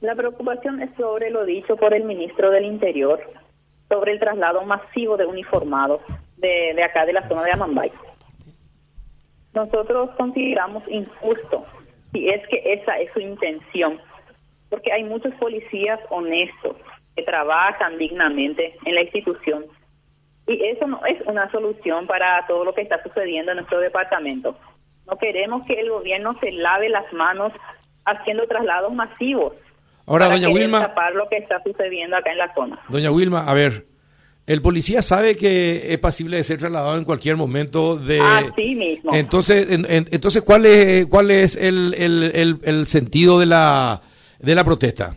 [0.00, 3.20] La preocupación es sobre lo dicho por el ministro del Interior,
[3.88, 6.00] sobre el traslado masivo de uniformados
[6.36, 7.92] de, de acá de la zona de Amambay.
[9.52, 11.66] Nosotros consideramos injusto,
[12.12, 14.00] si es que esa es su intención,
[14.68, 16.76] porque hay muchos policías honestos
[17.16, 19.66] que trabajan dignamente en la institución
[20.50, 24.56] y eso no es una solución para todo lo que está sucediendo en nuestro departamento.
[25.06, 27.52] No queremos que el gobierno se lave las manos
[28.04, 29.52] haciendo traslados masivos.
[30.10, 30.80] Ahora, doña Wilma.
[30.80, 32.80] tapar lo que está sucediendo acá en la zona.
[32.88, 33.86] Doña Wilma, a ver,
[34.44, 38.18] el policía sabe que es posible de ser trasladado en cualquier momento de...
[38.20, 39.14] Así mismo.
[39.14, 44.00] Entonces, entonces ¿cuál es, cuál es el, el, el, sentido de la,
[44.40, 45.16] de la protesta?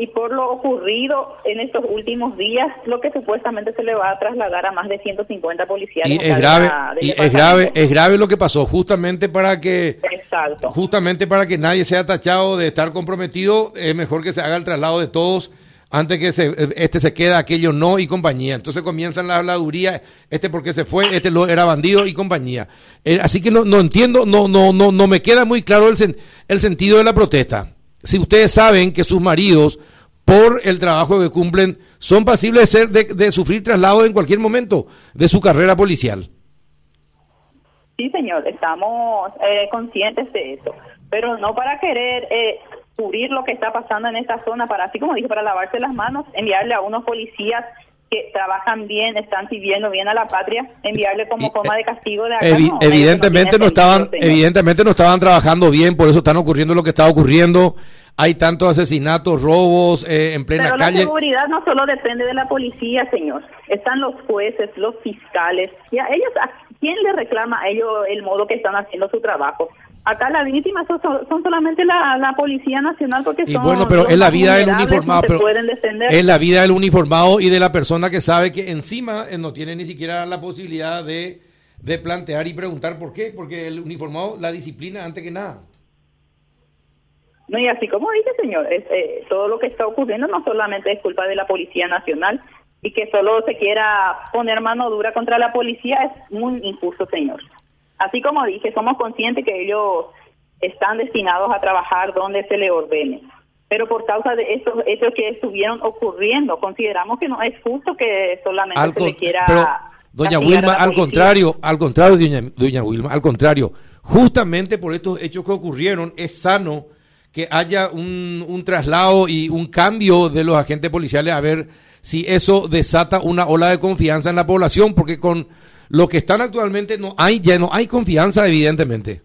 [0.00, 4.18] Y por lo ocurrido en estos últimos días, lo que supuestamente se le va a
[4.18, 6.08] trasladar a más de 150 policías.
[6.08, 6.70] Y es grave,
[7.02, 10.70] y es grave, es grave lo que pasó, justamente para que, Exacto.
[10.70, 14.64] justamente para que nadie sea tachado de estar comprometido, es mejor que se haga el
[14.64, 15.50] traslado de todos
[15.90, 18.54] antes que se, este se queda, aquello no y compañía.
[18.54, 22.68] Entonces comienzan la habladuría, este porque se fue, este lo, era bandido y compañía.
[23.04, 26.16] Eh, así que no, no entiendo, no, no, no, no me queda muy claro el,
[26.48, 27.74] el sentido de la protesta.
[28.02, 29.78] Si ustedes saben que sus maridos,
[30.24, 34.38] por el trabajo que cumplen, son pasibles de, ser, de, de sufrir traslado en cualquier
[34.38, 36.30] momento de su carrera policial.
[38.00, 40.74] Sí, señor, estamos eh, conscientes de eso,
[41.10, 42.58] pero no para querer eh,
[42.96, 45.92] cubrir lo que está pasando en esta zona, para así como dije, para lavarse las
[45.92, 47.62] manos, enviarle a unos policías
[48.10, 52.36] que trabajan bien, están sirviendo bien a la patria, enviarle como forma de castigo de
[52.36, 52.46] acá,
[52.80, 57.06] evidentemente no, estaban evidentemente no estaban trabajando bien, por eso están ocurriendo lo que está
[57.06, 57.76] ocurriendo.
[58.16, 60.98] Hay tantos asesinatos, robos eh, en plena Pero calle.
[60.98, 63.42] La seguridad no solo depende de la policía, señor.
[63.68, 65.70] Están los jueces, los fiscales.
[65.90, 69.20] Y a ellos, ¿a quién le reclama a ellos el modo que están haciendo su
[69.20, 69.68] trabajo?
[70.04, 74.16] Acá las víctimas son, son solamente la, la, Policía Nacional porque y bueno, pero es
[74.16, 75.40] la vida del uniformado, pero
[76.08, 79.52] es la vida del uniformado y de la persona que sabe que encima eh, no
[79.52, 81.42] tiene ni siquiera la posibilidad de,
[81.82, 85.60] de plantear y preguntar por qué, porque el uniformado la disciplina antes que nada.
[87.50, 90.92] No, y así como dice, señor, es, eh, todo lo que está ocurriendo no solamente
[90.92, 92.40] es culpa de la Policía Nacional
[92.80, 97.42] y que solo se quiera poner mano dura contra la policía es muy injusto, señor.
[97.98, 100.06] Así como dije, somos conscientes que ellos
[100.60, 103.20] están destinados a trabajar donde se les ordene.
[103.68, 108.40] Pero por causa de estos hechos que estuvieron ocurriendo, consideramos que no es justo que
[108.44, 109.90] solamente se le quiera...
[110.12, 113.72] doña Wilma, al contrario, al contrario, doña, doña Wilma, al contrario,
[114.02, 116.86] justamente por estos hechos que ocurrieron, es sano
[117.32, 121.68] que haya un, un traslado y un cambio de los agentes policiales a ver
[122.02, 125.46] si eso desata una ola de confianza en la población, porque con
[125.88, 129.22] lo que están actualmente no hay ya no hay confianza evidentemente.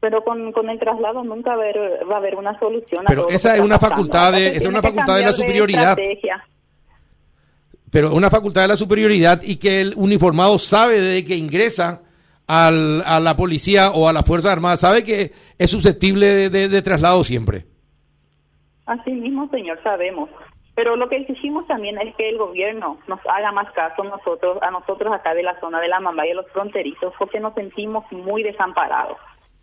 [0.00, 3.78] Pero con, con el traslado nunca va a haber una solución pero esa es una
[3.78, 5.96] facultad de esa es una facultad de la superioridad.
[7.90, 12.02] pero una facultad de la superioridad y que el uniformado sabe de que ingresa
[12.48, 16.82] al, a la policía o a la fuerza armada sabe que es susceptible de, de
[16.82, 17.66] traslado siempre
[18.86, 20.28] así mismo señor sabemos
[20.78, 24.70] pero lo que exigimos también es que el gobierno nos haga más caso nosotros, a
[24.70, 28.44] nosotros acá de la zona de la Mambay y los fronterizos, porque nos sentimos muy
[28.44, 29.18] desamparados.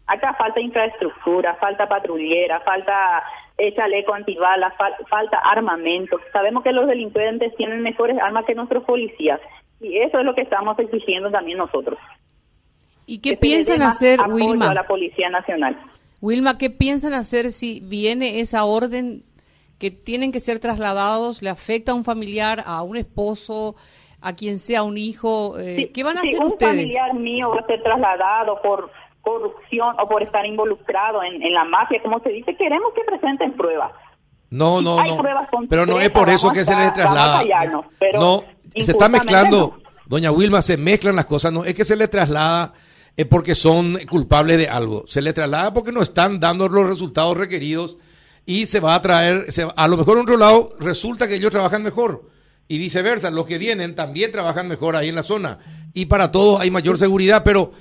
[0.07, 3.24] Acá falta infraestructura, falta patrullera, falta
[3.57, 4.74] eh, chaleco antibalas,
[5.09, 6.19] falta armamento.
[6.34, 9.40] Sabemos que los delincuentes tienen mejores armas que nuestros policías
[9.79, 11.97] y eso es lo que estamos exigiendo también nosotros.
[13.06, 14.72] ¿Y qué piensan hacer, Wilma?
[14.72, 15.78] A la Policía Nacional.
[16.22, 19.24] Wilma, ¿qué piensan hacer si viene esa orden
[19.78, 23.76] que tienen que ser trasladados, le afecta a un familiar, a un esposo,
[24.22, 26.72] a quien sea un hijo, eh, ¿qué van a hacer ustedes?
[26.72, 28.90] un familiar mío va a ser trasladado por
[29.22, 33.92] corrupción o por estar involucrado en, la mafia, como se dice, queremos que presenten pruebas.
[34.50, 35.24] No, no, no.
[35.70, 37.44] Pero no es por eso que se les traslada.
[38.14, 38.44] no,
[38.74, 41.52] se está mezclando, doña Wilma, se mezclan las cosas.
[41.52, 42.74] No es que se le traslada
[43.18, 45.06] es porque son culpables de algo.
[45.08, 47.98] Se le traslada porque no están dando los resultados requeridos
[48.45, 51.84] y se va a traer, a lo mejor en otro lado resulta que ellos trabajan
[51.84, 52.30] mejor
[52.68, 55.60] y viceversa, los que vienen también trabajan mejor ahí en la zona
[55.94, 57.72] y para todos hay mayor seguridad, pero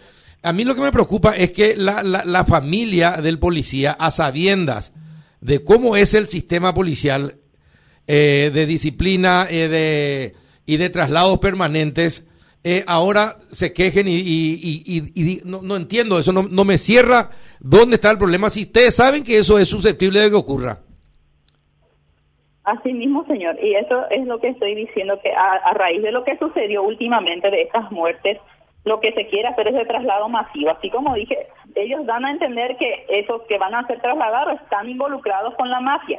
[0.43, 4.93] a mí lo que me preocupa es que la, la, familia del policía, a sabiendas
[5.41, 7.38] de cómo es el sistema policial
[8.06, 10.35] eh, de disciplina eh, de,
[10.67, 12.25] y de traslados permanentes,
[12.66, 17.28] eh, ahora se quejen y, no, entiendo eso, no, no, me cierra
[17.61, 20.78] dónde está el problema si ustedes saben que eso es susceptible de que ocurra.
[22.64, 26.25] Así mismo, señor, y eso es lo que estoy diciendo, que a, raíz de lo
[26.25, 28.38] que sucedió últimamente de estas muertes,
[28.84, 30.70] lo que se quiere hacer es el traslado masivo.
[30.70, 34.88] Así como dije, ellos dan a entender que esos que van a ser trasladados están
[34.88, 36.19] involucrados con la mafia.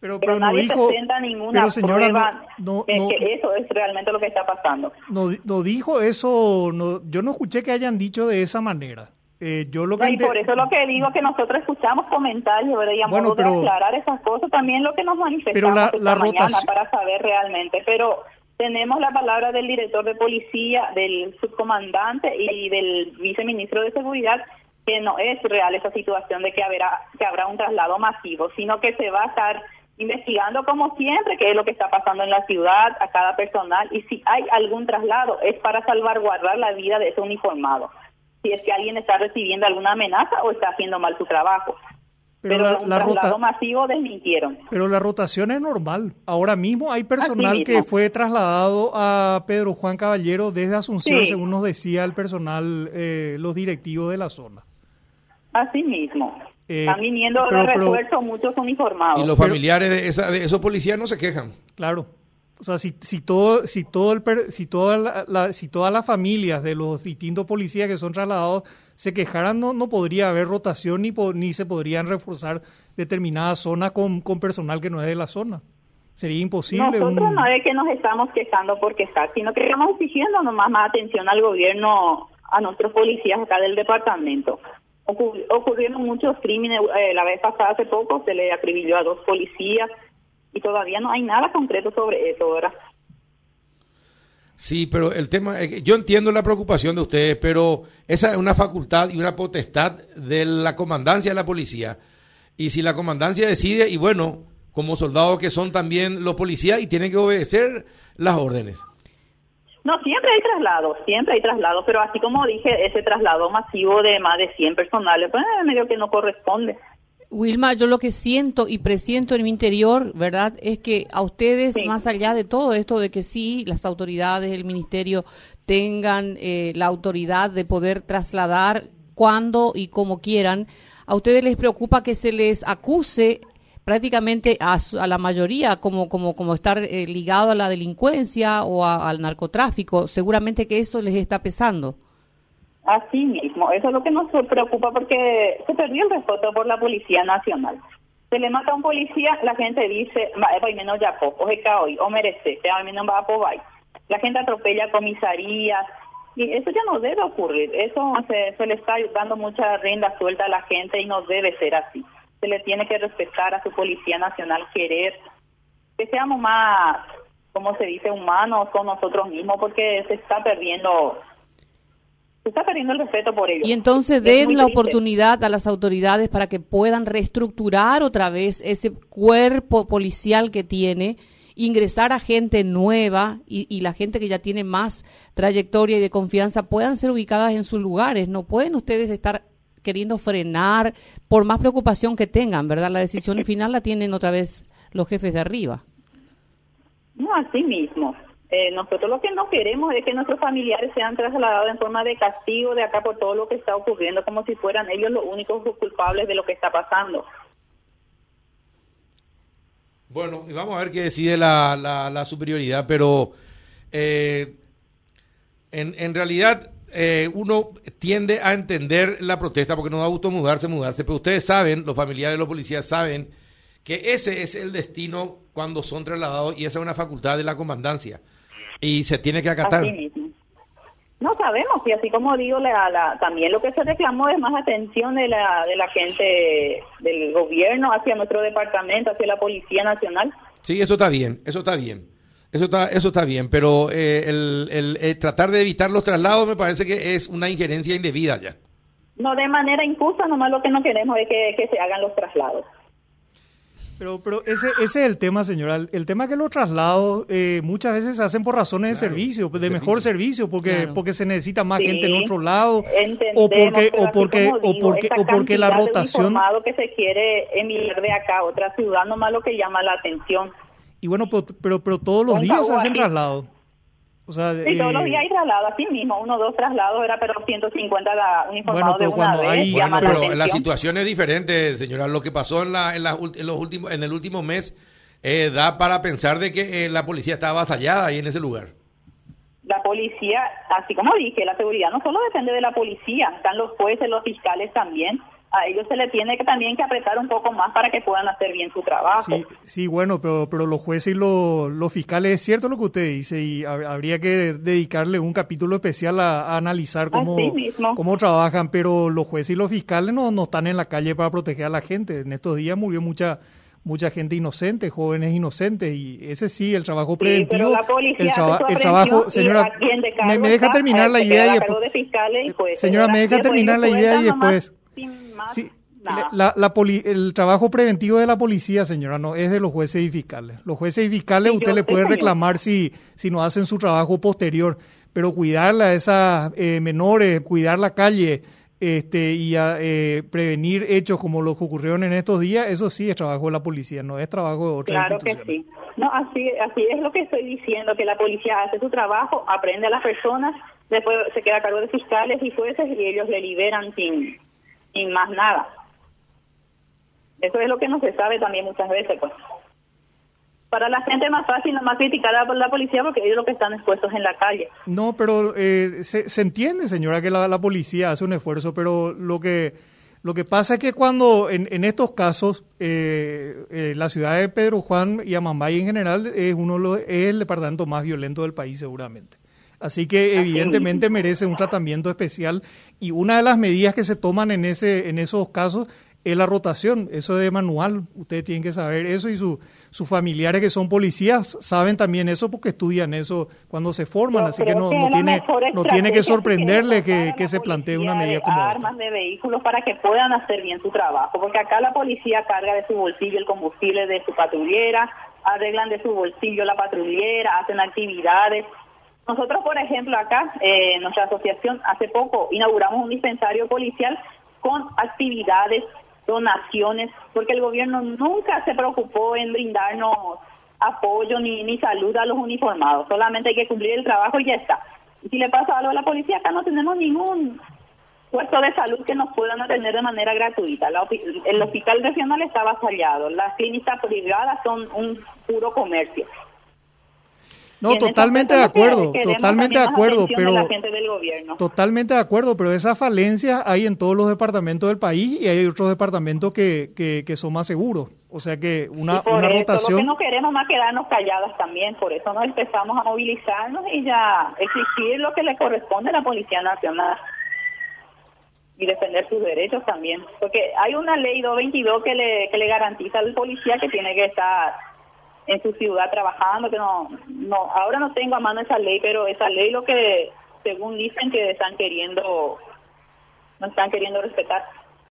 [0.00, 4.44] Pero, pero, nadie no presenta ninguna prueba no, que eso es realmente lo que está
[4.44, 4.92] pasando.
[5.08, 9.10] No, no dijo eso, no, yo no escuché que hayan dicho de esa manera.
[9.38, 12.94] Eh, yo lo que y por eso lo que digo que nosotros escuchamos comentarios, ¿verdad?
[12.94, 17.20] Y bueno, aclarar esas cosas, también lo que nos manifestamos la, esta mañana para saber
[17.20, 18.22] realmente, pero
[18.56, 24.42] tenemos la palabra del director de policía, del subcomandante y del viceministro de seguridad
[24.86, 28.80] que no es real esa situación de que habrá que habrá un traslado masivo, sino
[28.80, 29.62] que se va a estar
[29.98, 33.88] investigando como siempre qué es lo que está pasando en la ciudad, a cada personal,
[33.90, 37.90] y si hay algún traslado es para salvaguardar la vida de ese uniformado,
[38.42, 41.76] si es que alguien está recibiendo alguna amenaza o está haciendo mal su trabajo.
[42.42, 44.58] Pero, la, un traslado masivo desmintieron.
[44.70, 46.12] Pero la rotación es normal.
[46.26, 51.64] Ahora mismo hay personal que fue trasladado a Pedro Juan Caballero desde Asunción, según nos
[51.64, 54.62] decía el personal, eh, los directivos de la zona.
[55.52, 56.38] Así mismo.
[56.68, 59.22] Eh, Están viniendo de refuerzo muchos uniformados.
[59.22, 61.52] Y los familiares de, esa, de esos policías no se quejan.
[61.74, 62.06] Claro.
[62.58, 66.62] O sea, si, si todo, si todo el, si toda la, si todas las familias
[66.62, 68.62] de los distintos policías que son trasladados
[68.94, 72.62] se quejaran, no, no podría haber rotación ni, ni se podrían reforzar
[72.96, 75.60] determinadas zonas con, con personal que no es de la zona.
[76.14, 76.98] Sería imposible.
[76.98, 80.88] Nosotros no es que nos estamos quejando porque está, sino que estamos exigiendo nomás más
[80.88, 84.58] atención al gobierno, a nuestros policías acá del departamento
[85.06, 86.80] ocurrieron muchos crímenes.
[86.98, 89.88] Eh, la vez pasada, hace poco, se le acribilló a dos policías
[90.52, 92.72] y todavía no hay nada concreto sobre eso, ¿verdad?
[94.56, 99.10] Sí, pero el tema, yo entiendo la preocupación de ustedes, pero esa es una facultad
[99.10, 101.98] y una potestad de la comandancia de la policía.
[102.56, 106.86] Y si la comandancia decide, y bueno, como soldados que son también los policías y
[106.86, 107.84] tienen que obedecer
[108.16, 108.78] las órdenes.
[109.86, 114.18] No, siempre hay traslados, siempre hay traslados, pero así como dije, ese traslado masivo de
[114.18, 116.76] más de 100 personales, pues medio que no corresponde.
[117.30, 120.54] Wilma, yo lo que siento y presiento en mi interior, ¿verdad?
[120.60, 124.64] Es que a ustedes, más allá de todo esto, de que sí, las autoridades, el
[124.64, 125.24] ministerio
[125.66, 128.82] tengan eh, la autoridad de poder trasladar
[129.14, 130.66] cuando y como quieran,
[131.06, 133.40] a ustedes les preocupa que se les acuse
[133.86, 139.20] prácticamente a, la mayoría como, como, como estar eh, ligado a la delincuencia o al
[139.22, 140.08] narcotráfico.
[140.08, 141.94] Seguramente que eso les está pesando.
[142.84, 146.80] Así mismo, eso es lo que nos preocupa porque se perdió el respeto por la
[146.80, 147.80] Policía Nacional.
[148.28, 152.10] Se le mata a un policía, la gente dice, va menos ya o hoy, o
[152.10, 153.62] merece, menos va a
[154.08, 155.86] La gente atropella comisarías,
[156.34, 157.70] y eso ya no debe ocurrir.
[157.72, 161.56] Eso se, se le está dando mucha rienda suelta a la gente y no debe
[161.58, 162.04] ser así
[162.46, 165.14] se le tiene que respetar a su Policía Nacional, querer
[165.98, 166.98] que seamos más,
[167.52, 171.18] como se dice, humanos con nosotros mismos, porque se está perdiendo
[172.44, 173.66] se está perdiendo el respeto por ellos.
[173.66, 178.92] Y entonces den la oportunidad a las autoridades para que puedan reestructurar otra vez ese
[178.92, 181.16] cuerpo policial que tiene,
[181.56, 185.04] ingresar a gente nueva y, y, la gente que ya tiene más
[185.34, 188.28] trayectoria y de confianza puedan ser ubicadas en sus lugares.
[188.28, 189.42] No pueden ustedes estar
[189.86, 190.92] queriendo frenar,
[191.28, 192.90] por más preocupación que tengan, ¿verdad?
[192.90, 195.84] La decisión final la tienen otra vez los jefes de arriba.
[197.14, 198.14] No, así mismo.
[198.50, 202.16] Eh, nosotros lo que no queremos es que nuestros familiares sean trasladados en forma de
[202.16, 205.62] castigo de acá por todo lo que está ocurriendo, como si fueran ellos los únicos
[205.78, 207.24] culpables de lo que está pasando.
[210.08, 213.32] Bueno, y vamos a ver qué decide la, la, superioridad, pero
[213.90, 214.54] eh,
[215.72, 220.68] en, en realidad eh, uno tiende a entender la protesta porque no da gusto mudarse,
[220.68, 223.28] mudarse, pero ustedes saben, los familiares los policías saben
[223.84, 227.56] que ese es el destino cuando son trasladados y esa es una facultad de la
[227.56, 228.20] comandancia
[228.80, 229.84] y se tiene que acatar.
[231.18, 235.14] No sabemos, y así como digo, la, también lo que se reclamó es más atención
[235.14, 240.30] de la, de la gente del gobierno hacia nuestro departamento, hacia la Policía Nacional.
[240.60, 242.15] Sí, eso está bien, eso está bien.
[242.52, 246.46] Eso está, eso está bien, pero eh, el, el, eh, tratar de evitar los traslados
[246.46, 248.56] me parece que es una injerencia indebida ya.
[249.16, 252.64] No de manera injusta, nomás lo que no queremos es que, se hagan los traslados.
[253.98, 255.76] Pero, pero ese, ese es el tema, señora.
[255.90, 259.70] El tema que los traslados eh, muchas veces se hacen por razones de servicio, de
[259.70, 262.84] mejor servicio, porque porque se necesita más gente en otro lado,
[263.34, 268.12] o porque o porque o porque o porque la rotación que se quiere emitir de
[268.12, 270.52] acá a otra ciudad, nomás lo que llama la atención.
[271.06, 271.30] Y bueno,
[271.62, 273.46] pero, pero, todos los días se hacen traslados.
[274.26, 277.16] O sea, sí, todos los días hay traslados, así mismo, uno o dos traslados era
[277.20, 279.50] pero 150 la uniformado bueno, de una vez.
[279.50, 282.08] Hay, bueno, pero la, situación es diferente, señora.
[282.08, 284.76] Lo que pasó en, la, en, la, en los últimos, en el último mes
[285.22, 288.70] eh, da para pensar de que eh, la policía estaba avasallada ahí en ese lugar.
[289.62, 290.42] la policía,
[290.76, 294.24] así como dije, la seguridad no solo depende de la policía, están los jueces, los
[294.24, 295.20] fiscales también.
[295.56, 298.28] A ellos se les tiene que también que apretar un poco más para que puedan
[298.28, 299.22] hacer bien su trabajo.
[299.22, 303.08] Sí, sí bueno, pero, pero los jueces y los, fiscales, es cierto lo que usted
[303.08, 307.36] dice, y habría que dedicarle un capítulo especial a, analizar cómo,
[307.94, 311.30] cómo trabajan, pero los jueces y los fiscales no, no están en la calle para
[311.30, 312.20] proteger a la gente.
[312.20, 313.40] En estos días murió mucha
[313.86, 317.72] mucha gente inocente, jóvenes inocentes, y ese sí, el trabajo preventivo.
[318.00, 319.72] el, el trabajo, señora,
[320.26, 321.58] me, deja terminar la idea y
[322.48, 322.80] después.
[322.80, 324.74] señora, me deja terminar la idea y después.
[325.52, 325.70] Sí,
[326.32, 326.72] la, la
[327.04, 330.64] el trabajo preventivo de la policía, señora, no es de los jueces y fiscales.
[330.64, 334.78] Los jueces y fiscales usted le puede reclamar si, si no hacen su trabajo posterior,
[335.12, 338.42] pero cuidar a esas eh, menores, cuidar la calle,
[338.78, 343.08] este, y a, eh, prevenir hechos como los que ocurrieron en estos días, eso sí
[343.08, 345.66] es trabajo de la policía, no es trabajo de otra Claro que sí.
[345.96, 349.86] No, así, así es lo que estoy diciendo, que la policía hace su trabajo, aprende
[349.86, 350.54] a las personas,
[350.90, 354.36] después se queda a cargo de fiscales y jueces y ellos le liberan sin,
[354.96, 355.68] sin más nada.
[357.40, 359.32] Eso es lo que no se sabe también muchas veces, pues
[360.68, 363.72] para la gente más fácil más criticar a la policía porque ellos lo que están
[363.72, 364.68] expuestos en la calle.
[364.86, 369.40] No, pero eh, se, se, entiende, señora, que la, policía hace un esfuerzo, pero lo
[369.40, 369.74] que
[370.22, 374.48] lo que pasa es que cuando en, en estos casos eh, eh, la ciudad de
[374.48, 378.80] Pedro Juan y Amambay en general es uno es el departamento más violento del país
[378.80, 379.38] seguramente.
[379.78, 382.62] Así que evidentemente merece un tratamiento especial
[382.98, 385.86] y una de las medidas que se toman en ese en esos casos
[386.26, 390.60] es la rotación, eso es de manual, ustedes tienen que saber eso y sus familiares
[390.60, 394.90] que son policías saben también eso porque estudian eso cuando se forman, así que no,
[394.90, 395.40] no tiene,
[395.72, 399.94] no tiene que sorprenderle que, se plantee una medida como armas de vehículos para que
[399.94, 404.08] puedan hacer bien su trabajo, porque acá la policía carga de su bolsillo el combustible
[404.08, 405.08] de su patrullera,
[405.44, 408.64] arreglan de su bolsillo la patrullera, hacen actividades.
[409.26, 414.18] Nosotros, por ejemplo, acá, eh, nuestra asociación, hace poco inauguramos un dispensario policial
[414.60, 415.82] con actividades
[416.26, 420.38] donaciones, porque el gobierno nunca se preocupó en brindarnos
[420.78, 424.54] apoyo ni, ni salud a los uniformados, solamente hay que cumplir el trabajo y ya
[424.54, 424.80] está.
[425.28, 427.60] Si le pasa algo a la policía, acá no tenemos ningún
[428.30, 430.88] puesto de salud que nos puedan atender de manera gratuita.
[431.46, 436.26] el hospital regional está avasallado, las clínicas privadas son un puro comercio.
[437.80, 440.66] No, totalmente de acuerdo, totalmente de acuerdo, pero
[441.58, 445.66] totalmente de acuerdo, pero esas falencias hay en todos los departamentos del país y hay
[445.66, 448.08] otros departamentos que, que, son más seguros.
[448.30, 449.92] O sea que una, una rotación.
[449.92, 454.04] Lo que no queremos más quedarnos calladas también, por eso nos empezamos a movilizarnos y
[454.04, 457.18] ya exigir lo que le corresponde a la Policía Nacional
[458.78, 463.18] y defender sus derechos también, porque hay una ley 222 que le, que le garantiza
[463.18, 464.74] al policía que tiene que estar
[465.46, 469.26] en su ciudad trabajando, que no, no, ahora no tengo a mano esa ley, pero
[469.26, 472.58] esa ley lo que según dicen que están queriendo,
[473.60, 474.64] no están queriendo respetar.